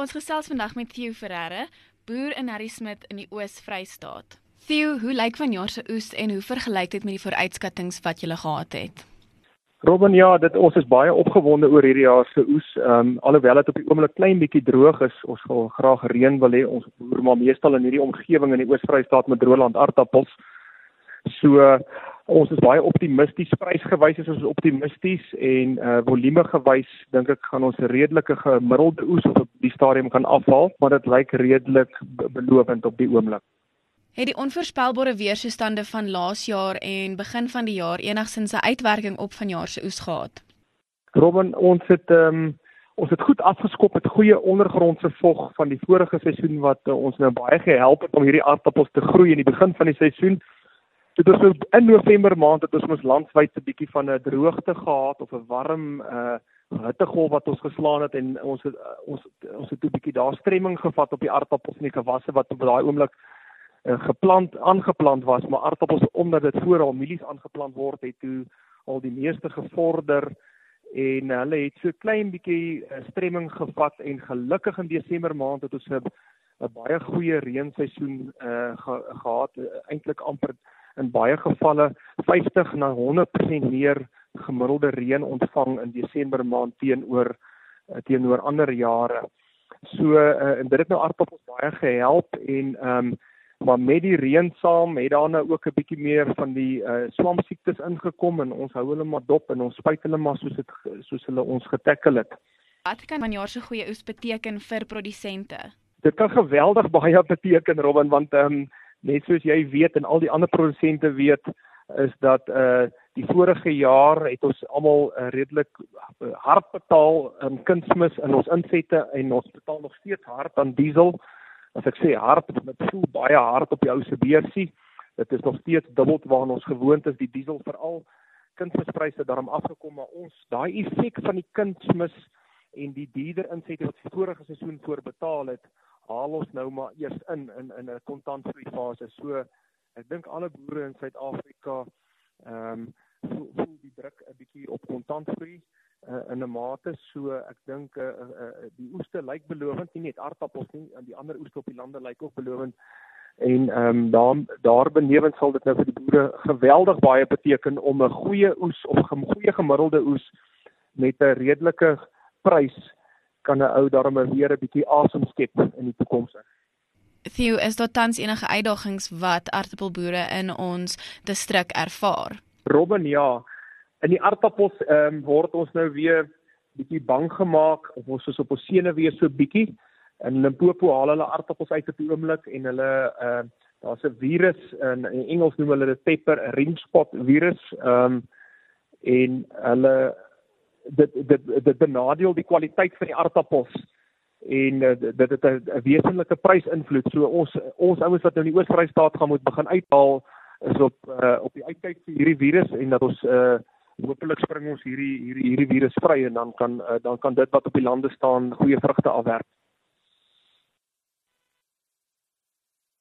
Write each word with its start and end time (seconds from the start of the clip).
Ons 0.00 0.14
gesels 0.16 0.46
vandag 0.48 0.72
met 0.78 0.88
Theo 0.96 1.12
Ferreira, 1.12 1.66
boer 2.08 2.32
in 2.40 2.48
Harry 2.48 2.70
Smit 2.72 3.02
in 3.12 3.18
die 3.20 3.26
Oos-Vrystaat. 3.28 4.38
Theo, 4.64 4.94
hoe 5.02 5.12
lyk 5.12 5.36
vanjaar 5.36 5.68
se 5.68 5.82
oes 5.92 6.06
en 6.16 6.32
hoe 6.32 6.40
vergelyk 6.40 6.94
dit 6.94 7.04
met 7.04 7.18
die 7.18 7.20
vooruitskattinge 7.20 8.00
wat 8.06 8.22
jy 8.24 8.30
gehad 8.32 8.76
het? 8.78 9.02
Robin, 9.84 10.16
ja, 10.16 10.30
dit 10.40 10.56
ons 10.56 10.78
is 10.80 10.88
baie 10.88 11.12
opgewonde 11.12 11.68
oor 11.68 11.84
hierdie 11.84 12.06
jaar 12.06 12.24
se 12.32 12.46
oes. 12.48 12.70
Ehm 12.80 13.10
um, 13.10 13.12
alhoewel 13.28 13.60
dit 13.60 13.68
op 13.68 13.80
die 13.82 13.88
oomblik 13.90 14.14
klein 14.16 14.40
bietjie 14.40 14.64
droog 14.64 15.02
is, 15.04 15.20
ons 15.28 15.44
wil 15.52 15.68
graag 15.76 16.06
reën 16.14 16.40
wil 16.40 16.56
hê 16.56 16.64
ons 16.64 16.88
boer 16.96 17.20
maar 17.26 17.36
meestal 17.42 17.76
in 17.76 17.84
hierdie 17.84 18.04
omgewing 18.06 18.56
in 18.56 18.64
die 18.64 18.70
Oos-Vrystaat 18.72 19.28
met 19.28 19.44
droëland 19.44 19.76
aardappels. 19.76 20.32
So 21.42 21.60
uh, 21.60 21.76
ons 22.30 22.50
is 22.54 22.62
baie 22.62 22.82
optimisties 22.82 23.52
prysgewys 23.58 24.18
is 24.22 24.28
ons 24.30 24.46
optimisties 24.46 25.22
en 25.52 25.78
uh 25.78 25.98
volume 26.06 26.44
gewys 26.52 26.90
dink 27.16 27.30
ek 27.34 27.48
gaan 27.50 27.66
ons 27.68 27.80
redelike 27.92 28.36
gemiddelde 28.42 29.06
oes 29.06 29.26
op 29.32 29.48
die 29.64 29.72
stadium 29.74 30.08
kan 30.14 30.24
afhaal, 30.24 30.70
maar 30.78 30.94
dit 30.96 31.06
lyk 31.06 31.34
redelik 31.42 31.98
belovend 32.36 32.86
op 32.86 32.96
die 32.98 33.10
oomblik. 33.10 33.42
Het 34.18 34.26
die 34.26 34.36
onvoorspelbare 34.36 35.14
weerstoestande 35.16 35.84
van 35.84 36.10
laas 36.10 36.46
jaar 36.46 36.78
en 36.82 37.16
begin 37.16 37.48
van 37.48 37.68
die 37.68 37.74
jaar 37.74 37.98
enigsins 37.98 38.52
'n 38.52 38.66
uitwerking 38.70 39.18
op 39.18 39.32
vanjaar 39.32 39.68
se 39.68 39.84
oes 39.84 40.00
gehad? 40.00 40.42
Robin, 41.12 41.56
ons 41.56 41.82
het 41.86 42.10
ehm 42.10 42.34
um, 42.34 42.58
ons 42.94 43.10
het 43.10 43.22
goed 43.22 43.40
afgeskop 43.40 43.94
met 43.94 44.06
goeie 44.06 44.40
ondergrondse 44.40 45.10
vog 45.10 45.50
van 45.54 45.68
die 45.68 45.78
vorige 45.80 46.18
seisoen 46.22 46.58
wat 46.58 46.80
uh, 46.84 47.02
ons 47.04 47.16
nou 47.16 47.30
baie 47.30 47.58
gehelp 47.58 48.00
het 48.00 48.16
om 48.16 48.22
hierdie 48.22 48.44
aardappels 48.44 48.88
te 48.92 49.00
groei 49.00 49.30
in 49.30 49.40
die 49.40 49.52
begin 49.52 49.74
van 49.74 49.86
die 49.86 49.94
seisoen. 49.94 50.40
Dit 51.20 51.28
was 51.28 51.40
so 51.40 51.52
in 51.76 51.84
November 51.84 52.38
maand 52.38 52.62
het 52.64 52.74
ons 52.74 52.86
mos 52.88 53.02
landwyd 53.04 53.50
'n 53.52 53.64
bietjie 53.64 53.88
van 53.92 54.08
'n 54.08 54.22
droogte 54.24 54.74
gehad 54.74 55.20
of 55.20 55.32
'n 55.32 55.44
warm 55.46 56.00
uh 56.00 56.38
hittegolf 56.86 57.30
wat 57.30 57.48
ons 57.48 57.60
geslaan 57.60 58.02
het 58.02 58.14
en 58.14 58.42
ons 58.42 58.62
het, 58.62 58.74
uh, 58.74 58.80
ons 59.04 59.20
ons 59.52 59.70
het 59.70 59.84
'n 59.84 59.90
bietjie 59.90 60.12
daar 60.12 60.34
stremming 60.34 60.80
gevat 60.80 61.12
op 61.12 61.20
die 61.20 61.30
aardappels 61.30 61.76
en 61.76 61.82
die 61.82 61.98
gewasse 62.00 62.32
wat 62.32 62.50
op 62.50 62.58
daai 62.58 62.82
oomblik 62.82 63.12
uh, 63.84 64.00
geplant 64.00 64.58
aangeplant 64.58 65.24
was, 65.24 65.44
maar 65.46 65.60
aardappels 65.60 66.10
omdat 66.12 66.42
dit 66.42 66.62
voor 66.64 66.80
al 66.80 66.92
mielies 66.92 67.24
aangeplant 67.24 67.74
word 67.74 68.00
het 68.00 68.18
toe 68.20 68.46
al 68.84 69.00
die 69.00 69.12
meeste 69.12 69.50
gevorder 69.50 70.32
en 70.94 71.30
hulle 71.30 71.56
het 71.56 71.76
so 71.82 71.90
klein 71.98 72.30
bietjie 72.30 72.80
uh, 72.80 73.04
stremming 73.10 73.52
gevat 73.52 73.94
en 73.98 74.20
gelukkig 74.20 74.78
in 74.78 74.86
Desember 74.86 75.36
maand 75.36 75.62
het 75.62 75.74
ons 75.74 75.88
'n 75.88 76.02
baie 76.72 77.00
goeie 77.00 77.38
reenseisoen 77.38 78.32
uh, 78.38 78.72
ge, 78.76 79.02
gehad 79.22 79.50
uh, 79.56 79.64
eintlik 79.88 80.20
amper 80.20 80.54
in 81.00 81.10
baie 81.10 81.36
gevalle 81.36 81.90
50 82.28 82.74
na 82.74 82.92
100% 82.94 83.70
meer 83.70 84.06
gemiddelde 84.46 84.90
reën 84.94 85.22
ontvang 85.22 85.80
in 85.80 85.92
Desember 85.96 86.44
maand 86.46 86.76
teenoor 86.78 87.34
uh, 87.34 88.02
teenoor 88.04 88.40
ander 88.46 88.72
jare. 88.72 89.24
So 89.96 90.14
uh, 90.18 90.58
en 90.60 90.68
dit 90.68 90.78
het 90.78 90.88
nou 90.92 91.00
aardappels 91.00 91.42
baie 91.50 91.72
gehelp 91.80 92.40
en 92.46 92.76
ehm 92.76 93.12
um, 93.12 93.18
maar 93.60 93.80
met 93.80 94.00
die 94.02 94.16
reën 94.16 94.46
saam 94.56 94.96
het 94.96 95.10
daar 95.12 95.28
nou 95.30 95.50
ook 95.50 95.66
'n 95.66 95.74
bietjie 95.74 95.98
meer 95.98 96.34
van 96.34 96.52
die 96.52 96.80
uh, 96.82 97.04
swamsiektes 97.08 97.78
ingekom 97.78 98.40
en 98.40 98.52
ons 98.52 98.72
hou 98.72 98.86
hulle 98.88 99.04
maar 99.04 99.20
dop 99.26 99.50
en 99.50 99.60
ons 99.60 99.76
spuit 99.76 100.02
hulle 100.02 100.16
maar 100.16 100.36
soos 100.36 100.56
dit 100.56 100.70
soos 101.00 101.26
hulle 101.26 101.42
ons 101.42 101.66
getackle 101.66 102.18
het. 102.18 102.32
Wat 102.82 103.04
kan 103.04 103.20
vanjaar 103.20 103.48
se 103.48 103.60
goeie 103.60 103.88
oes 103.88 104.02
beteken 104.02 104.60
vir 104.60 104.86
produsente? 104.86 105.58
Dit 106.00 106.14
kan 106.14 106.30
geweldig 106.30 106.90
baie 106.90 107.22
beteken 107.34 107.80
Robin 107.80 108.08
want 108.08 108.32
ehm 108.32 108.52
um, 108.52 108.68
net 109.06 109.24
soos 109.24 109.44
jy 109.44 109.62
weet 109.72 109.96
en 109.96 110.04
al 110.04 110.22
die 110.22 110.30
ander 110.30 110.48
produsente 110.48 111.12
weet 111.16 111.52
is 111.98 112.12
dat 112.20 112.48
uh 112.48 112.88
die 113.18 113.26
vorige 113.26 113.72
jaar 113.74 114.20
het 114.30 114.44
ons 114.46 114.60
almal 114.68 115.10
uh, 115.10 115.28
redelik 115.34 115.68
uh, 115.82 116.28
hard 116.46 116.68
betaal 116.72 117.34
in 117.42 117.56
kunsmis 117.66 118.14
in 118.22 118.34
ons 118.38 118.46
insette 118.54 119.00
en 119.18 119.32
ons 119.32 119.50
betaal 119.50 119.80
nog 119.82 119.94
steeds 119.94 120.24
hard 120.24 120.54
aan 120.62 120.70
diesel. 120.78 121.10
As 121.74 121.88
ek 121.90 121.98
sê 121.98 122.14
hard, 122.14 122.46
dit 122.46 122.86
voel 122.92 123.02
baie 123.10 123.36
hard 123.36 123.74
op 123.74 123.82
die 123.82 123.90
ou 123.90 123.98
se 124.06 124.16
beursie. 124.16 124.68
Dit 125.18 125.34
is 125.34 125.42
nog 125.42 125.58
steeds 125.58 125.90
dubbel 125.98 126.22
waarna 126.22 126.60
ons 126.60 126.70
gewoond 126.70 127.10
is 127.10 127.18
die 127.18 127.28
diesel 127.34 127.58
veral 127.66 128.04
kunsmispryse 128.60 129.24
daarom 129.24 129.48
afgekom 129.48 129.94
maar 129.94 130.12
ons 130.22 130.34
daai 130.52 130.82
effek 130.82 131.20
van 131.24 131.38
die 131.40 131.46
kunsmis 131.58 132.14
en 132.72 132.92
die 132.92 133.08
dierder 133.12 133.50
insette 133.52 133.84
wat 133.84 134.12
vorige 134.14 134.44
seisoen 134.44 134.78
voorbetaal 134.82 135.46
het 135.46 135.64
haal 136.10 136.38
ons 136.40 136.52
nou 136.52 136.70
maar 136.70 136.92
eers 136.98 137.18
in 137.34 137.50
in 137.58 137.72
in 137.78 137.90
'n 137.90 138.00
kontantvloei 138.04 138.66
fase. 138.72 139.08
So 139.08 139.44
ek 139.94 140.08
dink 140.08 140.26
alle 140.26 140.50
boere 140.50 140.84
in 140.84 140.96
Suid-Afrika 140.98 141.84
ehm 142.46 142.72
um, 142.72 142.94
voel, 143.54 143.76
die 143.82 143.92
druk 143.94 144.22
'n 144.26 144.36
bietjie 144.38 144.70
op 144.70 144.86
kontantvloei 144.86 145.60
uh, 146.08 146.30
in 146.30 146.42
'n 146.42 146.50
mate. 146.50 146.94
So 147.12 147.32
ek 147.36 147.58
dink 147.64 147.96
uh, 147.96 148.04
uh, 148.44 148.68
die 148.76 148.90
oeste 148.94 149.22
lyk 149.22 149.46
belovend, 149.46 149.94
nie 149.94 150.02
net 150.02 150.18
aardappels 150.18 150.70
nie, 150.72 150.88
en 150.96 151.04
die 151.04 151.16
ander 151.16 151.38
oeste 151.38 151.58
op 151.58 151.66
die 151.66 151.80
lande 151.82 152.00
lyk 152.00 152.22
ook 152.22 152.34
belovend. 152.34 152.74
En 153.36 153.68
ehm 153.70 153.96
um, 153.96 154.10
daar 154.10 154.36
daar 154.60 154.92
benewens 154.92 155.36
sal 155.36 155.52
dit 155.52 155.64
nou 155.64 155.76
vir 155.76 155.84
die 155.84 155.98
boere 155.98 156.30
geweldig 156.34 156.98
baie 156.98 157.26
beteken 157.26 157.78
om 157.78 158.02
'n 158.02 158.10
goeie 158.10 158.54
oes 158.62 158.86
of 158.86 159.12
'n 159.12 159.24
goeie 159.32 159.52
gemiddelde 159.52 160.00
oes 160.00 160.32
met 160.92 161.16
'n 161.18 161.38
redelike 161.44 161.98
prys 162.42 162.76
kan 163.42 163.58
'n 163.58 163.72
ou 163.78 163.88
daarmee 163.88 164.30
weer 164.30 164.52
'n 164.52 164.58
bietjie 164.60 164.88
asem 164.88 165.24
skep 165.26 165.50
in 165.76 165.84
die 165.84 165.94
toekoms. 165.96 166.32
Theo, 167.22 167.56
is 167.56 167.76
daar 167.76 167.90
tans 167.90 168.18
enige 168.18 168.46
uitdagings 168.48 169.10
wat 169.10 169.50
aardappelboere 169.50 170.24
in 170.38 170.56
ons 170.56 171.20
distrik 171.24 171.70
ervaar? 171.72 172.40
Robben, 172.64 173.04
ja. 173.04 173.42
In 174.00 174.10
die 174.10 174.22
aardappels 174.22 174.72
ehm 174.86 175.14
um, 175.14 175.22
word 175.24 175.54
ons 175.54 175.72
nou 175.72 175.90
weer 175.92 176.30
bietjie 176.72 177.02
bang 177.02 177.32
gemaak 177.32 177.90
of 177.96 178.06
ons 178.06 178.26
is 178.26 178.38
op 178.38 178.50
ons 178.50 178.64
sene 178.64 178.92
weer 178.94 179.12
so 179.12 179.28
bietjie. 179.28 179.76
In 180.24 180.40
Limpopo 180.40 180.92
haal 180.94 181.08
hulle 181.08 181.26
aardappels 181.26 181.70
uit 181.70 181.88
op 181.88 181.96
die 181.96 182.10
oomblik 182.10 182.46
en 182.46 182.64
hulle 182.64 182.90
ehm 183.20 183.44
uh, 183.44 183.50
daar's 183.80 184.04
'n 184.04 184.16
virus 184.18 184.60
in, 184.72 185.04
in 185.04 185.28
Engels 185.28 185.56
noem 185.56 185.70
hulle 185.70 185.86
dit 185.86 186.02
pepper 186.02 186.40
ring 186.54 186.78
spot 186.78 187.08
virus 187.12 187.60
ehm 187.78 188.04
um, 188.04 188.22
en 189.00 189.44
hulle 189.64 189.94
dit 190.84 191.10
dit 191.14 191.64
dit 191.64 191.78
benadeel 191.78 192.34
die 192.34 192.44
kwaliteit 192.44 192.96
van 192.96 193.06
die 193.06 193.16
aardappels 193.16 193.72
en 194.48 194.82
uh, 194.82 194.94
dit 195.00 195.30
het 195.30 195.44
'n 195.44 195.80
wesenlike 195.84 196.36
prysinvloed. 196.36 197.10
So 197.12 197.24
ons 197.24 197.56
ons 197.76 198.00
ouens 198.00 198.22
wat 198.22 198.34
nou 198.34 198.46
in 198.46 198.52
die 198.52 198.60
Oos-Vrystaat 198.60 199.16
gaan 199.16 199.28
moet 199.28 199.42
begin 199.42 199.68
uithaal 199.68 200.22
is 200.60 200.80
op 200.80 200.94
uh, 201.08 201.38
op 201.42 201.52
die 201.52 201.64
uitkyk 201.64 201.98
vir 202.04 202.14
hierdie 202.14 202.36
virus 202.36 202.70
en 202.70 202.90
dat 202.90 203.02
ons 203.02 203.22
uh 203.22 203.58
hopelik 204.00 204.38
spring 204.40 204.68
ons 204.70 204.82
hierdie 204.82 205.18
hierdie 205.20 205.48
hierdie 205.48 205.66
virus 205.66 205.96
vry 206.02 206.24
en 206.24 206.32
dan 206.32 206.52
kan 206.56 206.80
uh, 206.80 206.96
dan 207.02 207.18
kan 207.18 207.34
dit 207.34 207.50
wat 207.50 207.66
op 207.66 207.72
die 207.72 207.82
lande 207.82 208.10
staan 208.10 208.54
goeie 208.54 208.78
vrugte 208.80 209.08
afwerp. 209.08 209.46